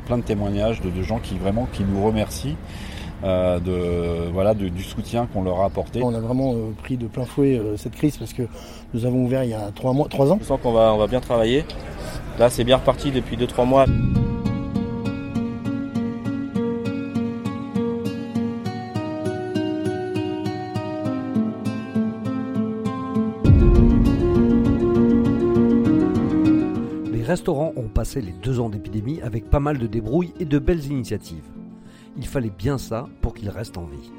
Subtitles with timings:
[0.00, 2.56] a plein de témoignages de, gens qui vraiment qui nous remercient.
[3.22, 6.00] de, voilà, du soutien qu'on leur a apporté.
[6.02, 8.42] On a vraiment pris de plein fouet cette crise parce que
[8.94, 10.38] nous avons ouvert il y a trois mois, trois ans.
[10.40, 11.64] Je sens qu'on va, on va bien travailler.
[12.38, 13.86] Là, c'est bien reparti depuis 2-3 mois.
[28.16, 31.44] Les deux ans d'épidémie avec pas mal de débrouilles et de belles initiatives.
[32.16, 34.10] Il fallait bien ça pour qu'ils restent en vie.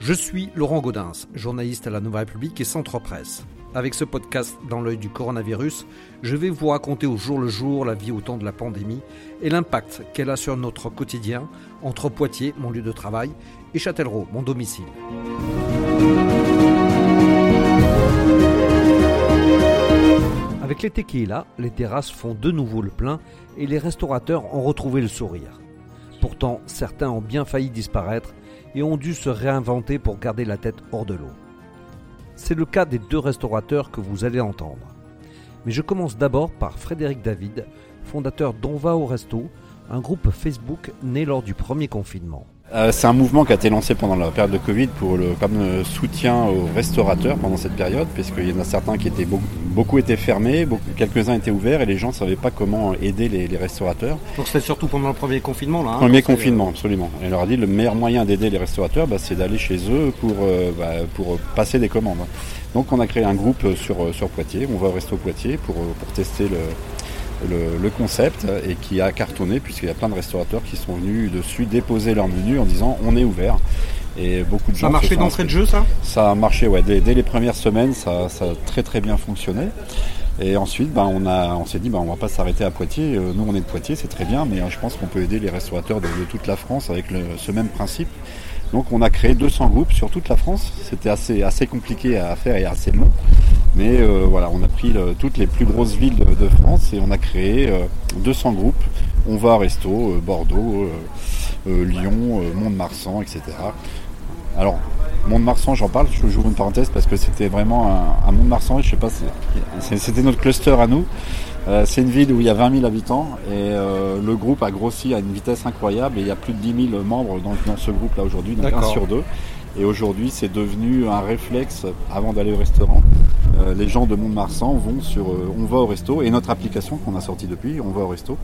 [0.00, 3.44] Je suis Laurent Gaudens, journaliste à la Nouvelle République et Centre Presse.
[3.74, 5.86] Avec ce podcast dans l'œil du coronavirus,
[6.22, 9.00] je vais vous raconter au jour le jour la vie au temps de la pandémie
[9.40, 11.48] et l'impact qu'elle a sur notre quotidien
[11.82, 13.30] entre Poitiers, mon lieu de travail,
[13.72, 14.84] et Châtellerault, mon domicile.
[20.74, 23.20] Avec l'été qui est là, les terrasses font de nouveau le plein
[23.56, 25.60] et les restaurateurs ont retrouvé le sourire.
[26.20, 28.34] Pourtant, certains ont bien failli disparaître
[28.74, 31.30] et ont dû se réinventer pour garder la tête hors de l'eau.
[32.34, 34.88] C'est le cas des deux restaurateurs que vous allez entendre.
[35.64, 37.66] Mais je commence d'abord par Frédéric David,
[38.02, 39.48] fondateur d'On va au resto,
[39.88, 42.48] un groupe Facebook né lors du premier confinement.
[42.72, 45.34] Euh, c'est un mouvement qui a été lancé pendant la période de Covid pour le
[45.38, 49.44] comme soutien aux restaurateurs pendant cette période, puisqu'il y en a certains qui étaient beaucoup,
[49.66, 53.56] beaucoup étaient fermés, quelques-uns étaient ouverts et les gens ne savaient pas comment aider les,
[53.56, 54.18] restaurateurs.
[54.36, 55.92] Donc c'était surtout pendant le premier confinement là.
[55.92, 57.10] Hein, premier confinement, absolument.
[57.22, 59.76] Et on leur a dit le meilleur moyen d'aider les restaurateurs, bah, c'est d'aller chez
[59.90, 62.26] eux pour euh, bah, pour passer des commandes.
[62.74, 65.76] Donc on a créé un groupe sur sur Poitiers, on va au resto Poitiers pour
[65.76, 66.58] pour tester le
[67.48, 71.30] le, concept et qui a cartonné puisqu'il y a plein de restaurateurs qui sont venus
[71.30, 73.56] dessus déposer leur menu en disant on est ouvert.
[74.16, 74.82] Et beaucoup de gens.
[74.82, 75.84] Ça a marché d'entrée de jeu, ça?
[76.02, 76.82] Ça a marché, ouais.
[76.82, 79.68] Dès, les premières semaines, ça, a très très bien fonctionné.
[80.40, 83.16] Et ensuite, ben, on, a, on s'est dit, ben, on va pas s'arrêter à Poitiers.
[83.16, 85.22] Euh, nous, on est de Poitiers, c'est très bien, mais euh, je pense qu'on peut
[85.22, 87.06] aider les restaurateurs de, toute la France avec
[87.38, 88.08] ce même principe.
[88.72, 90.72] Donc, on a créé 200 groupes sur toute la France.
[90.82, 93.10] C'était assez, assez compliqué à faire et assez long.
[93.76, 97.10] Mais euh, voilà, on a pris toutes les plus grosses villes de, France et on
[97.10, 97.72] a créé
[98.16, 98.84] 200 euh, groupes.
[99.28, 100.88] On va à Resto, euh, Bordeaux,
[101.66, 103.40] Lyon, Mont-de-Marsan, etc.
[104.56, 104.78] Alors,
[105.28, 108.96] Mont-de-Marsan, j'en parle, je joue une parenthèse parce que c'était vraiment un, Mont-de-Marsan, je sais
[108.96, 109.08] pas,
[109.80, 111.04] c'était notre cluster à nous.
[111.86, 115.14] c'est une ville où il y a 20 000 habitants et le groupe a grossi
[115.14, 117.78] à une vitesse incroyable et il y a plus de 10 000 membres dans, dans
[117.78, 119.22] ce groupe là aujourd'hui, donc un sur deux.
[119.76, 123.02] Et aujourd'hui, c'est devenu un réflexe avant d'aller au restaurant.
[123.58, 126.96] Euh, les gens de Mont-de-Marsan vont sur euh, On va au resto et notre application
[126.96, 128.36] qu'on a sortie depuis, On va au resto.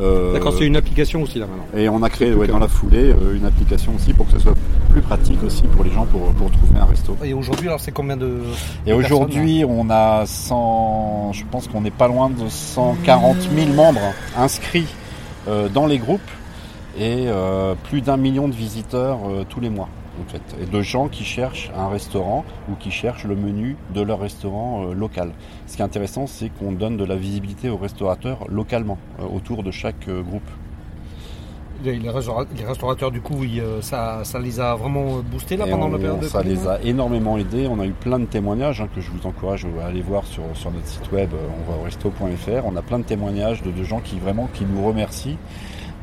[0.00, 1.78] Euh, D'accord, c'est une application aussi là maintenant.
[1.78, 4.54] Et on a créé dans la foulée une application aussi pour que ce soit
[4.90, 7.16] plus pratique aussi pour les gens pour, pour trouver un resto.
[7.22, 8.40] Et aujourd'hui, alors c'est combien de.
[8.86, 14.14] Et aujourd'hui, on a 100, je pense qu'on n'est pas loin de 140 000 membres
[14.36, 14.88] inscrits
[15.72, 16.20] dans les groupes
[16.98, 17.26] et
[17.84, 19.18] plus d'un million de visiteurs
[19.48, 19.88] tous les mois
[20.60, 24.86] et de gens qui cherchent un restaurant ou qui cherchent le menu de leur restaurant
[24.86, 25.32] euh, local.
[25.66, 29.62] Ce qui est intéressant, c'est qu'on donne de la visibilité aux restaurateurs localement, euh, autour
[29.62, 30.48] de chaque euh, groupe.
[31.82, 33.44] Les, restaurateurs, du coup,
[33.82, 37.66] ça, les a vraiment boostés là pendant la période Ça les a énormément aidés.
[37.68, 40.44] On a eu plein de témoignages hein, que je vous encourage à aller voir sur,
[40.72, 42.64] notre site web, on va au resto.fr.
[42.64, 45.36] On a plein de témoignages de, de gens qui vraiment qui nous remercient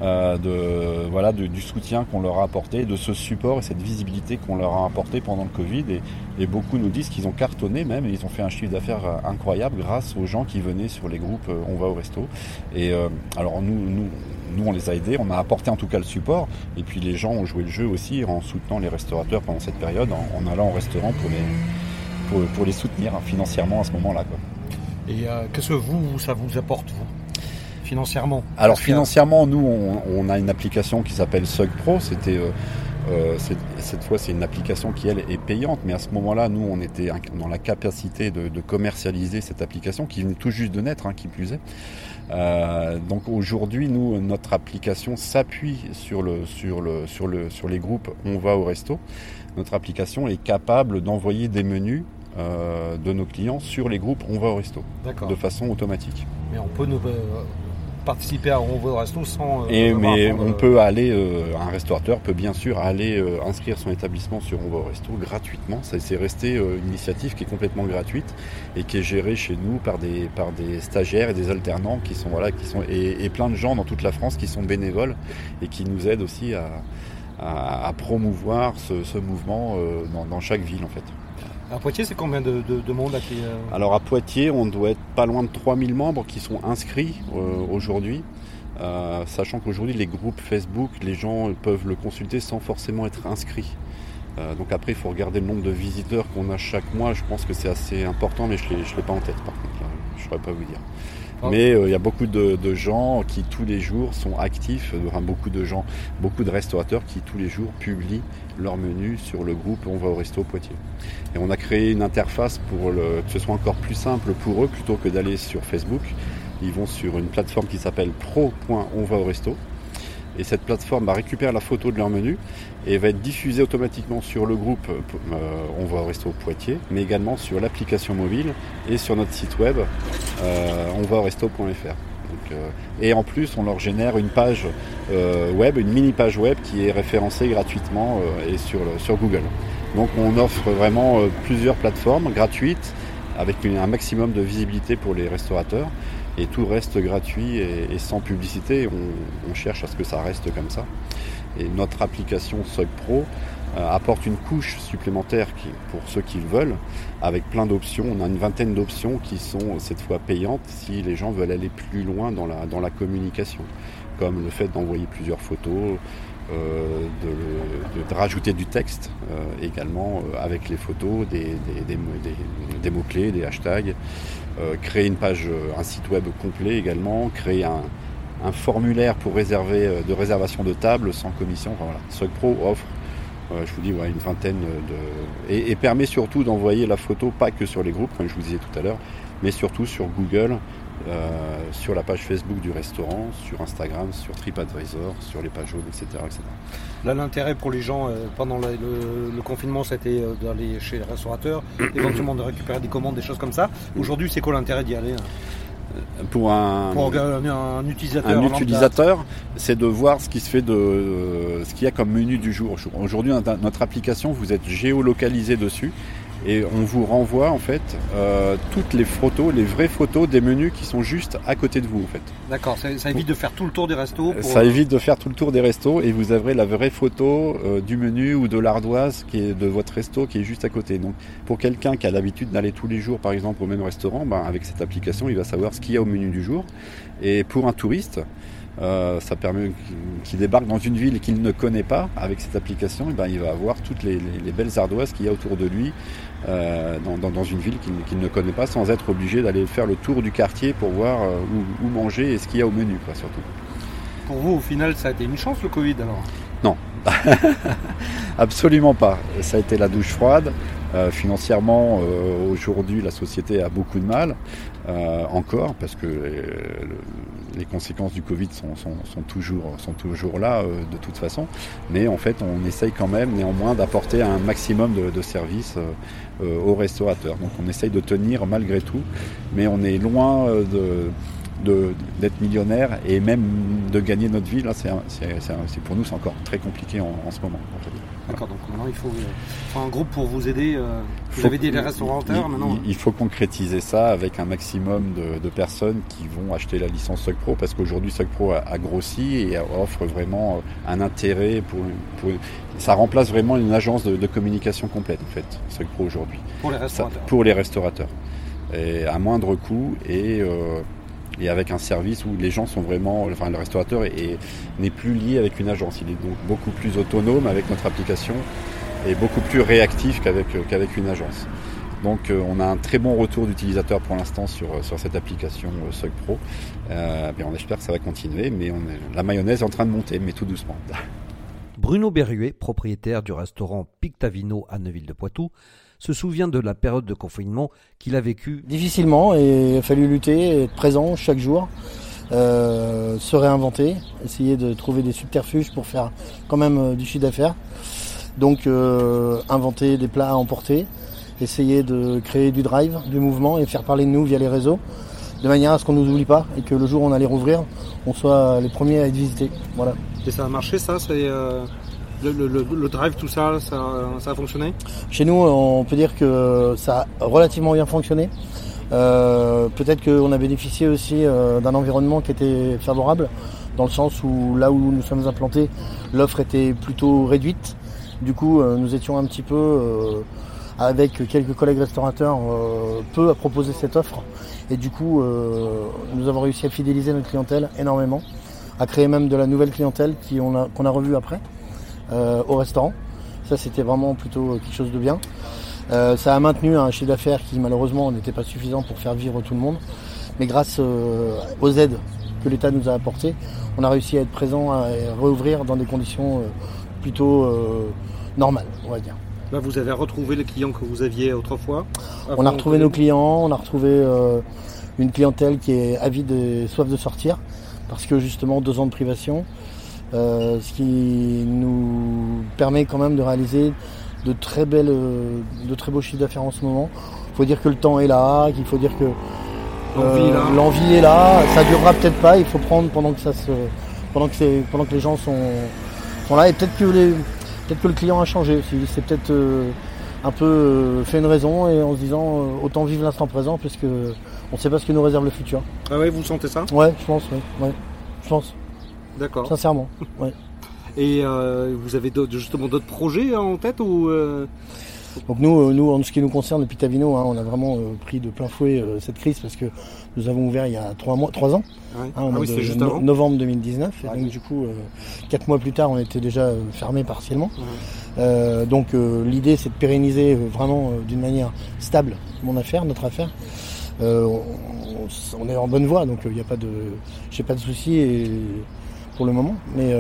[0.02, 4.38] euh, de, voilà, du soutien qu'on leur a apporté, de ce support et cette visibilité
[4.38, 5.86] qu'on leur a apporté pendant le Covid.
[6.40, 9.06] Et, beaucoup nous disent qu'ils ont cartonné même et ils ont fait un chiffre d'affaires
[9.06, 12.28] euh, incroyable grâce aux gens qui venaient sur les groupes euh, On va au resto.
[12.76, 12.92] Et
[13.38, 14.08] alors nous, nous,
[14.58, 16.48] nous, on les a aidés, on a apporté en tout cas le support.
[16.78, 19.76] Et puis les gens ont joué le jeu aussi en soutenant les restaurateurs pendant cette
[19.76, 24.24] période, en, allant au restaurant pour les, pour, les soutenir financièrement à ce moment-là.
[25.08, 27.21] Et qu'est-ce que vous, ça vous apporte, vous?
[27.92, 29.68] Financièrement Alors financièrement, nous,
[30.08, 32.00] on, a une application qui s'appelle Sug Pro.
[32.00, 32.50] C'était euh,
[33.10, 33.38] euh,
[33.80, 35.80] cette fois, c'est une application qui, elle, est payante.
[35.84, 40.24] Mais à ce moment-là, nous, on était dans la capacité de, commercialiser cette application qui
[40.24, 41.60] venait tout juste de naître, hein, qui plus est.
[42.32, 47.80] Euh, donc aujourd'hui, nous, notre application s'appuie sur, le, sur, le, sur, le, sur les
[47.80, 49.00] groupes On va au resto.
[49.58, 52.04] Notre application est capable d'envoyer des menus
[52.38, 54.82] de nos clients sur les groupes On va au resto
[55.28, 56.26] de façon automatique.
[56.54, 56.98] Mais on peut nous,
[58.06, 59.66] participer à un resto sans.
[59.66, 63.78] Euh, et, mais on peut aller, euh, un restaurateur peut bien sûr aller euh, inscrire
[63.78, 65.80] son établissement sur On resto gratuitement.
[65.82, 68.34] C'est resté une initiative qui est complètement gratuite
[68.76, 72.16] et qui est gérée chez nous par des par des stagiaires et des alternants qui
[72.16, 75.16] sont voilà qui sont et, plein de gens dans toute la France qui sont bénévoles
[75.62, 76.68] et qui nous aident aussi à,
[77.40, 79.78] à, promouvoir ce, ce mouvement
[80.14, 81.04] dans, dans chaque ville en fait.
[81.72, 83.18] À Poitiers, c'est combien de, monde
[83.72, 87.22] Alors à Poitiers, on doit être pas loin de 3000 membres qui sont inscrits
[87.72, 88.24] aujourd'hui.
[89.26, 93.78] sachant qu'aujourd'hui les groupes Facebook, les gens peuvent le consulter sans forcément être inscrits.
[94.58, 97.14] donc après il faut regarder le nombre de visiteurs qu'on a chaque mois.
[97.14, 99.86] Je pense que c'est assez important mais je ne l'ai pas en tête par contre.
[100.18, 100.80] je ne saurais pas vous dire.
[101.50, 105.22] Mais euh, il y a beaucoup de, gens qui tous les jours sont actifs, enfin,
[105.22, 105.86] beaucoup de gens,
[106.22, 108.22] beaucoup de restaurateurs qui tous les jours publient
[108.60, 110.76] leur menu sur le groupe On va au resto Poitiers.
[111.36, 114.68] Et on a créé une interface pour que ce soit encore plus simple pour eux
[114.68, 116.02] plutôt que d'aller sur Facebook.
[116.62, 119.58] Ils vont sur une plateforme qui s'appelle pro.onva au resto
[120.38, 122.38] et cette plateforme va récupérer la photo de leur menu
[122.88, 125.36] et va être diffusée automatiquement sur le groupe euh,
[125.80, 128.54] On va au resto Poitiers, mais également sur l'application mobile
[128.90, 129.78] et sur notre site web
[130.42, 131.96] euh, on va au resto.fr.
[132.52, 132.70] Euh,
[133.02, 134.66] et en plus, on leur génère une page
[135.54, 139.44] web, une mini page web qui est référencée gratuitement et sur, sur Google.
[139.96, 142.94] Donc on offre vraiment plusieurs plateformes gratuites
[143.38, 145.88] avec un maximum de visibilité pour les restaurateurs
[146.38, 148.88] et tout reste gratuit et, sans publicité.
[149.50, 150.86] On, cherche à ce que ça reste comme ça.
[151.60, 153.26] Et notre application SOG Pro
[153.78, 155.48] euh, apporte une couche supplémentaire
[155.92, 156.76] pour ceux qui le veulent,
[157.22, 158.06] avec plein d'options.
[158.18, 161.70] On a une vingtaine d'options qui sont cette fois payantes si les gens veulent aller
[161.70, 163.64] plus loin dans la, dans la communication,
[164.18, 165.98] comme le fait d'envoyer plusieurs photos,
[166.52, 171.56] euh, de, rajouter du texte euh, également avec les photos, des,
[172.82, 173.96] des mots-clés, des hashtags.
[174.60, 177.82] Euh, créer une page, euh, un site web complet également, créer un,
[178.52, 181.72] formulaire pour réserver euh, de réservation de table sans commission.
[181.74, 182.32] Enfin, voilà.
[182.40, 182.84] Pro offre,
[183.52, 185.54] je vous dis, une vingtaine de.
[185.54, 188.58] Et, permet surtout d'envoyer la photo pas que sur les groupes, comme je vous disais
[188.58, 188.98] tout à l'heure,
[189.44, 190.58] mais surtout sur Google,
[191.72, 196.06] sur la page Facebook du restaurant, sur Instagram, sur TripAdvisor, sur les pages jaunes, etc.
[197.06, 201.64] Là, l'intérêt pour les gens pendant le, confinement, c'était d'aller chez les restaurateurs,
[201.96, 203.70] éventuellement de récupérer des commandes, des choses comme ça.
[203.98, 205.24] Aujourd'hui, c'est quoi l'intérêt d'y aller hein?
[206.30, 209.26] Pour un, un, utilisateur, un utilisateur
[209.56, 212.54] c'est de voir ce qui se fait de ce qu'il y a comme menu du
[212.54, 212.76] jour.
[213.00, 215.92] Aujourd'hui, notre application, vous êtes géolocalisé dessus
[216.46, 217.82] et on vous renvoie en fait
[218.16, 221.88] euh, toutes les photos, les vraies photos des menus qui sont juste à côté de
[221.88, 222.22] vous en fait.
[222.50, 224.34] D'accord, ça, évite de faire tout le tour des restos.
[224.42, 226.90] Ça euh, évite de faire tout le tour des restos et vous aurez la vraie
[226.90, 230.66] photo euh, du menu ou de l'ardoise qui est de votre resto qui est juste
[230.66, 230.98] à côté.
[230.98, 231.14] Donc
[231.46, 234.42] pour quelqu'un qui a l'habitude d'aller tous les jours par exemple au même restaurant, ben,
[234.42, 236.66] avec cette application il va savoir ce qu'il y a au menu du jour.
[237.22, 238.20] Et pour un touriste,
[238.82, 239.72] euh, ça permet
[240.24, 243.40] qu'il débarque dans une ville qu'il ne connaît pas avec cette application, et ben, il
[243.40, 244.18] va avoir toutes les,
[244.56, 245.92] belles ardoises qu'il y a autour de lui
[246.48, 247.78] euh, dans, une ville
[248.08, 251.22] qu'il ne connaît pas sans être obligé d'aller faire le tour du quartier pour voir
[251.22, 251.38] euh,
[251.84, 253.42] où, manger et ce qu'il y a au menu quoi, surtout.
[254.28, 256.24] Pour vous au final ça a été une chance le Covid alors?
[256.64, 256.78] Non,
[258.38, 259.20] absolument pas.
[259.42, 260.52] Ça a été la douche froide.
[261.12, 262.00] Financièrement,
[262.52, 264.36] aujourd'hui, la société a beaucoup de mal,
[265.32, 266.08] encore, parce que
[267.58, 271.48] les conséquences du Covid sont, toujours, sont toujours là euh, de toute façon.
[271.90, 275.92] Mais en fait, on essaye quand même néanmoins d'apporter un maximum de, services euh,
[276.44, 277.36] euh, aux restaurateurs.
[277.38, 279.02] Donc on essaye de tenir malgré tout,
[279.56, 283.44] mais on est loin de, d'être millionnaire et même
[283.92, 284.62] de gagner notre vie.
[284.62, 284.90] Là, c'est,
[285.84, 287.60] pour nous, c'est encore très compliqué en, ce moment.
[288.32, 289.10] D'accord, donc maintenant il faut,
[289.80, 290.76] un groupe pour vous aider.
[290.76, 291.02] Euh,
[291.32, 296.28] vous avez des restaurateurs maintenant il, faut concrétiser ça avec un maximum de, personnes qui
[296.28, 300.58] vont acheter la licence SOC Pro parce qu'aujourd'hui SOC Pro a, grossi et offre vraiment
[300.58, 301.80] euh, un intérêt pour,
[302.78, 306.40] ça remplace vraiment une agence de, communication complète en fait, SOC Pro aujourd'hui.
[306.62, 307.22] Pour les restaurateurs.
[307.24, 308.10] pour les restaurateurs.
[308.74, 310.82] Et à moindre coût et euh,
[311.42, 314.04] et avec un service où les gens sont vraiment, enfin le restaurateur
[314.80, 318.36] n'est plus lié avec une agence, il est donc beaucoup plus autonome avec notre application
[319.08, 321.48] et beaucoup plus réactif qu'avec qu'avec une agence.
[322.04, 325.70] Donc euh, on a un très bon retour d'utilisateur pour l'instant sur, sur cette application
[326.04, 326.38] euh, Pro.
[326.90, 328.80] Euh, on espère que ça va continuer, mais on
[329.14, 330.76] la mayonnaise est en train de monter, mais tout doucement.
[331.78, 335.52] Bruno Berruet, propriétaire du restaurant Pictavino à Neuville-de-Poitou,
[336.02, 338.64] se souvient de la période de confinement qu'il a vécue.
[338.68, 341.70] Difficilement et il a fallu lutter, être présent chaque jour,
[342.32, 346.12] euh, se réinventer, essayer de trouver des subterfuges pour faire
[346.48, 347.54] quand même euh, du chiffre d'affaires.
[348.40, 350.88] Donc euh, inventer des plats à emporter,
[351.40, 354.80] essayer de créer du drive, du mouvement et faire parler de nous via les réseaux,
[355.44, 357.12] de manière à ce qu'on ne nous oublie pas et que le jour où on
[357.12, 357.64] allait rouvrir,
[358.08, 359.52] on soit les premiers à être visités.
[359.76, 359.94] Voilà.
[360.26, 361.30] Et ça a marché ça c'est
[362.24, 364.74] le, drive, tout ça, ça, a fonctionné
[365.10, 368.30] Chez nous, on peut dire que ça a relativement bien fonctionné.
[368.92, 373.30] Euh, peut-être qu'on a bénéficié aussi euh, d'un environnement qui était favorable,
[373.78, 375.70] dans le sens où là où nous sommes implantés,
[376.14, 377.78] l'offre était plutôt réduite.
[378.22, 380.24] Du coup, euh, nous étions un petit peu,
[380.78, 382.38] avec quelques collègues restaurateurs,
[383.14, 384.22] peu à proposer cette offre.
[384.70, 385.22] Et du coup,
[386.16, 388.22] nous avons réussi à fidéliser notre clientèle énormément,
[388.80, 391.40] à créer même de la nouvelle clientèle qu'on a, revue après
[392.12, 392.94] au restaurant.
[393.46, 395.20] Ça, c'était vraiment plutôt quelque chose de bien.
[395.92, 399.42] Euh, ça a maintenu un chiffre d'affaires qui malheureusement n'était pas suffisant pour faire vivre
[399.42, 399.76] tout le monde.
[400.40, 401.98] Mais grâce euh, aux aides
[402.44, 403.36] que l'État nous a apportées,
[403.78, 406.42] on a réussi à être présent et réouvrir dans des conditions euh,
[407.02, 407.52] plutôt
[408.38, 409.16] normales, on va dire.
[409.52, 411.86] Là, vous avez retrouvé les clients que vous aviez autrefois
[412.30, 414.06] On a retrouvé nos clients, on a retrouvé
[415.00, 417.40] une clientèle qui est avide et soif de sortir,
[417.90, 419.46] parce que justement deux ans de privation,
[420.14, 420.84] ce qui
[421.48, 423.74] nous permet quand même de réaliser
[424.26, 426.90] de très belles, euh, de très beaux chiffres d'affaires en ce moment.
[427.34, 431.02] Il faut dire que le temps est là, qu'il faut dire que euh, l'envie est,
[431.02, 431.42] là.
[431.54, 432.38] Ça durera peut-être pas.
[432.38, 433.52] Il faut prendre pendant que ça se,
[434.14, 435.36] pendant que pendant que les gens sont,
[436.28, 436.50] sont là.
[436.50, 437.10] Et peut-être que les,
[437.68, 438.76] peut-être que le client a changé aussi.
[438.94, 439.70] C'est peut-être euh,
[440.24, 444.56] un peu fait une raison et en se disant autant vivre l'instant présent puisque on
[444.56, 445.62] ne sait pas ce que nous réserve le futur.
[445.90, 446.66] Ah ouais, vous sentez ça?
[446.72, 447.40] Ouais, je pense, oui.
[447.60, 447.72] Ouais.
[448.24, 448.54] Je pense.
[449.20, 449.48] D'accord.
[449.48, 449.88] Sincèrement.
[450.20, 450.34] Ouais.
[450.98, 454.46] Et euh, vous avez justement d'autres projets en tête ou euh?
[455.28, 457.78] Donc nous, euh, nous, en ce qui nous concerne, depuis Tavino, hein, on a vraiment
[458.06, 459.66] pris de plein fouet cette crise parce que
[460.16, 461.64] nous avons ouvert il y a trois mois, trois ans,
[461.98, 464.06] hein, ah oui, juste novembre 2019.
[464.06, 464.66] Et donc du coup,
[465.30, 467.52] quatre mois plus tard, on était déjà fermé partiellement.
[468.18, 473.34] donc l'idée, c'est de pérenniser vraiment d'une manière stable mon affaire, notre affaire.
[474.00, 474.42] On,
[475.40, 476.70] on, est en bonne voie, donc il n'y a pas de,
[477.32, 478.30] j'ai pas de soucis
[479.22, 479.94] pour le moment, mais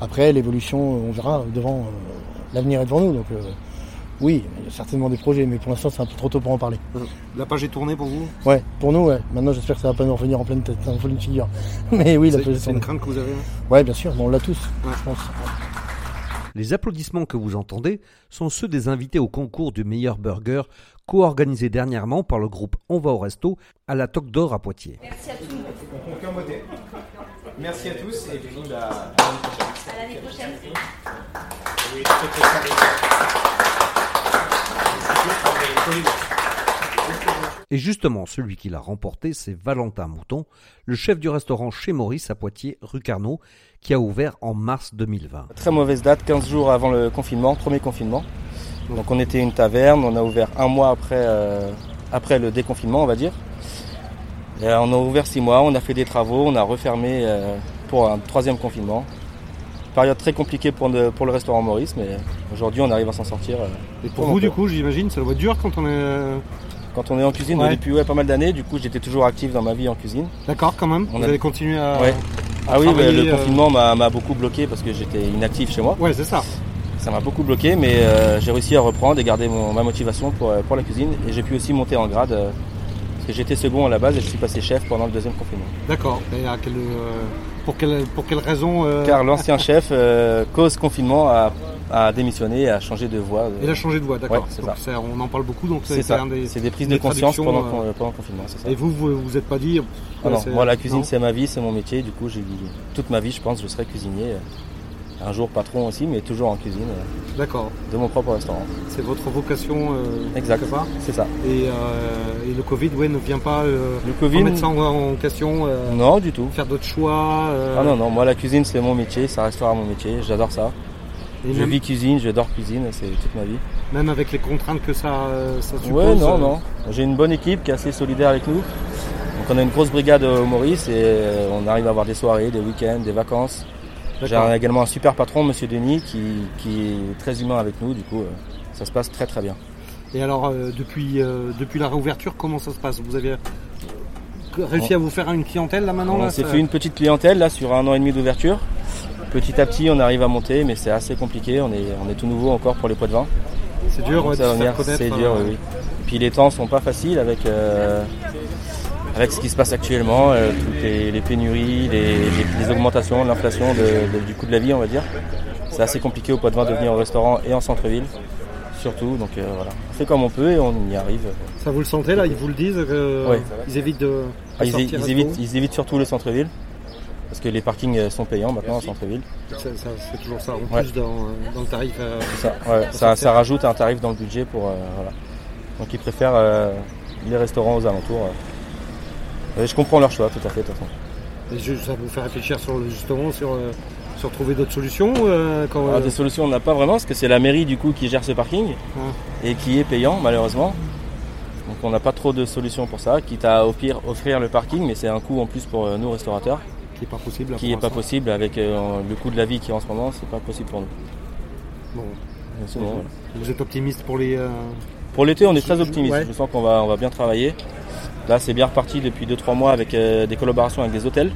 [0.00, 1.80] après, l'évolution, on verra devant.
[1.80, 3.12] Euh, l'avenir est devant nous.
[3.12, 3.40] Donc, euh,
[4.20, 6.40] oui, il y a certainement des projets, mais pour l'instant, c'est un peu trop tôt
[6.40, 6.78] pour en parler.
[6.96, 7.00] Euh,
[7.36, 8.26] la page est tournée pour vous?
[8.44, 9.18] Ouais, pour nous, ouais.
[9.32, 11.48] Maintenant, j'espère que ça va pas nous revenir en pleine tête, en pleine figure.
[11.92, 13.32] Mais oui, la page est C'est une crainte que vous avez
[13.70, 15.18] Ouais, bien sûr, on l'a tous, je pense.
[16.54, 18.00] Les applaudissements que vous entendez
[18.30, 20.62] sont ceux des invités au concours du meilleur burger
[21.06, 24.98] co-organisé dernièrement par le groupe On va au resto à la Toque d'Or à Poitiers.
[25.02, 26.93] Merci à tous.
[27.58, 30.50] Merci à tous et puis bah, à l'année prochaine.
[37.70, 40.46] Et justement, celui qui l'a remporté, c'est Valentin Mouton,
[40.84, 43.40] le chef du restaurant chez Maurice à Poitiers, rue Carnot,
[43.80, 45.48] qui a ouvert en mars 2020.
[45.54, 48.24] Très mauvaise date, 15 jours avant le confinement, premier confinement.
[48.88, 51.70] Donc on était une taverne, on a ouvert un mois après, euh,
[52.12, 53.32] après le déconfinement, on va dire.
[54.62, 57.56] Euh, on a ouvert six mois, on a fait des travaux, on a refermé euh,
[57.88, 59.04] pour un troisième confinement.
[59.94, 62.16] Période très compliquée pour, le, restaurant Maurice, mais
[62.52, 63.58] aujourd'hui on arrive à s'en sortir.
[63.60, 66.40] Euh, Et pour vous, du coup, j'imagine, ça doit être dur quand on est.
[66.94, 69.62] Quand on est en cuisine depuis pas mal d'années, du coup j'étais toujours actif dans
[69.62, 70.28] ma vie en cuisine.
[70.46, 71.08] D'accord, quand même.
[71.12, 71.26] On vous a...
[71.26, 71.98] avez continué à.
[72.68, 75.96] ah oui, le confinement m'a beaucoup bloqué parce que j'étais inactif chez moi.
[75.98, 76.42] Ouais, c'est ça.
[76.98, 77.96] Ça m'a beaucoup bloqué, mais
[78.40, 81.10] j'ai réussi à reprendre et garder ma motivation pour, pour la cuisine.
[81.28, 82.52] Et j'ai pu aussi monter en grade
[83.32, 85.64] j'étais second à la base et je suis passé chef pendant le deuxième confinement.
[85.88, 86.20] D'accord.
[86.36, 87.22] Et à quelle, euh,
[87.64, 91.52] pour, quelle, pour quelle raison euh, Car l'ancien chef, euh, cause confinement, a,
[91.90, 93.48] a, démissionné et a changé de voie.
[93.62, 94.46] Il a changé de voie, d'accord.
[95.16, 98.44] on en parle beaucoup, donc c'est des, des, prises de conscience pendant, pendant, le confinement.
[98.46, 98.68] Ça.
[98.68, 99.80] Et vous, vous vous êtes pas dit
[100.24, 102.02] ah non, Moi, la cuisine, c'est ma vie, c'est mon métier.
[102.02, 102.58] Du coup, j'ai dit
[102.94, 104.34] toute ma vie, je pense, je serai cuisinier
[105.22, 106.82] un jour patron aussi, mais toujours en cuisine.
[106.82, 107.70] Euh, D'accord.
[107.92, 108.62] De mon propre restaurant.
[108.88, 110.64] C'est votre vocation euh, Exact.
[111.00, 111.26] C'est ça.
[111.46, 115.66] Et, euh, et, le Covid, ouais, ne vient pas le COVID, remettre ça en, question
[115.94, 116.48] Non, du tout.
[116.52, 119.84] Faire d'autres choix Ah non, non, moi la cuisine c'est mon métier, ça restera mon
[119.84, 120.70] métier, j'adore ça.
[121.44, 123.58] je vis cuisine, j'adore cuisine, c'est toute ma vie.
[123.92, 125.28] Même avec les contraintes que ça,
[125.60, 126.60] ça suppose Ouais, non, non.
[126.90, 128.54] J'ai une bonne équipe qui est assez solidaire avec nous.
[128.54, 131.16] Donc on a une grosse brigade au Maurice et
[131.50, 133.66] on arrive à avoir des soirées, des week-ends, des vacances.
[134.22, 136.18] J'ai également un super patron, Monsieur Denis, qui,
[136.66, 137.94] est très humain avec nous.
[137.94, 138.30] Du coup, euh,
[138.72, 139.56] ça se passe très très bien.
[140.14, 143.00] Et alors, euh, depuis, euh, depuis la réouverture, comment ça se passe?
[143.00, 143.36] Vous avez
[144.56, 147.50] réussi à vous faire une clientèle là maintenant On s'est fait une petite clientèle là
[147.50, 148.60] sur un an et demi d'ouverture.
[149.32, 151.60] Petit à petit, on arrive à monter, mais c'est assez compliqué.
[151.60, 153.26] On est, on est tout nouveau encore pour les poids de vin.
[153.88, 155.56] C'est dur, ouais, C'est dur, oui,
[156.06, 157.40] Puis les temps sont pas faciles avec
[159.14, 163.66] avec ce qui se passe actuellement, euh, toutes les, pénuries, les, augmentations, l'inflation
[164.26, 165.02] du coût de la vie, on va dire.
[165.70, 168.04] C'est assez compliqué au point de vin de venir au restaurant et en centre-ville,
[168.80, 169.16] surtout.
[169.16, 171.26] Donc euh, voilà, on fait comme on peut et on y arrive.
[171.58, 172.78] Ça vous le sentez là Ils vous le disent
[173.68, 174.22] Ils évitent de.
[174.58, 176.48] Ah, ils, évitent, surtout le centre-ville.
[177.28, 179.22] Parce que les parkings sont payants maintenant en centre-ville.
[179.48, 181.28] C'est toujours ça, en plus dans,
[181.60, 181.94] le tarif.
[181.98, 182.20] Euh,
[182.92, 184.72] ça, ça, rajoute un tarif dans le budget pour.
[184.94, 185.10] voilà.
[185.80, 186.70] Donc ils préfèrent
[187.28, 188.28] les restaurants aux alentours
[189.58, 191.84] je comprends leur choix, tout à fait, de toute façon.
[191.86, 193.70] ça vous fait réfléchir sur, justement sur, euh,
[194.16, 197.28] sur trouver d'autres solutions euh, quand, Des solutions, on n'a pas vraiment, parce que c'est
[197.28, 198.66] la mairie du coup qui gère ce parking
[199.44, 200.74] et qui est payant, malheureusement.
[201.68, 204.48] Donc on n'a pas trop de solutions pour ça, quitte à au pire offrir le
[204.48, 206.60] parking, mais c'est un coût en plus pour euh, nous restaurateurs,
[206.98, 207.52] Qui est pas possible.
[207.52, 209.80] là, qui n'est pas possible avec euh, le coût de la vie qui est en
[209.80, 210.86] ce moment, c'est pas possible pour nous.
[211.94, 212.02] Bon.
[212.76, 212.90] Voilà.
[213.36, 214.36] Vous êtes optimiste pour les.
[214.36, 214.48] euh,
[215.14, 216.12] Pour l'été, on est très optimiste.
[216.12, 216.24] Ouais.
[216.28, 217.54] Je sens qu'on va, on va bien travailler.
[218.28, 221.30] Là, c'est bien reparti depuis 2-3 mois avec euh, des collaborations avec des hôtels,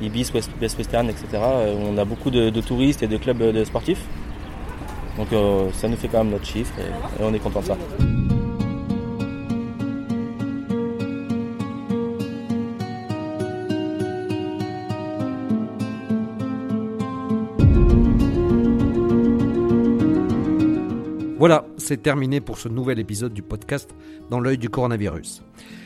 [0.00, 1.26] Ibis, West, Western, etc.
[1.34, 4.04] Euh, on a beaucoup de, touristes et de clubs euh, sportifs.
[5.18, 5.28] Donc
[5.74, 7.76] ça nous fait quand même notre chiffre et, et on est content de ça.
[21.38, 23.94] Voilà, c'est terminé pour ce nouvel épisode du podcast
[24.30, 25.42] Dans l'œil du coronavirus.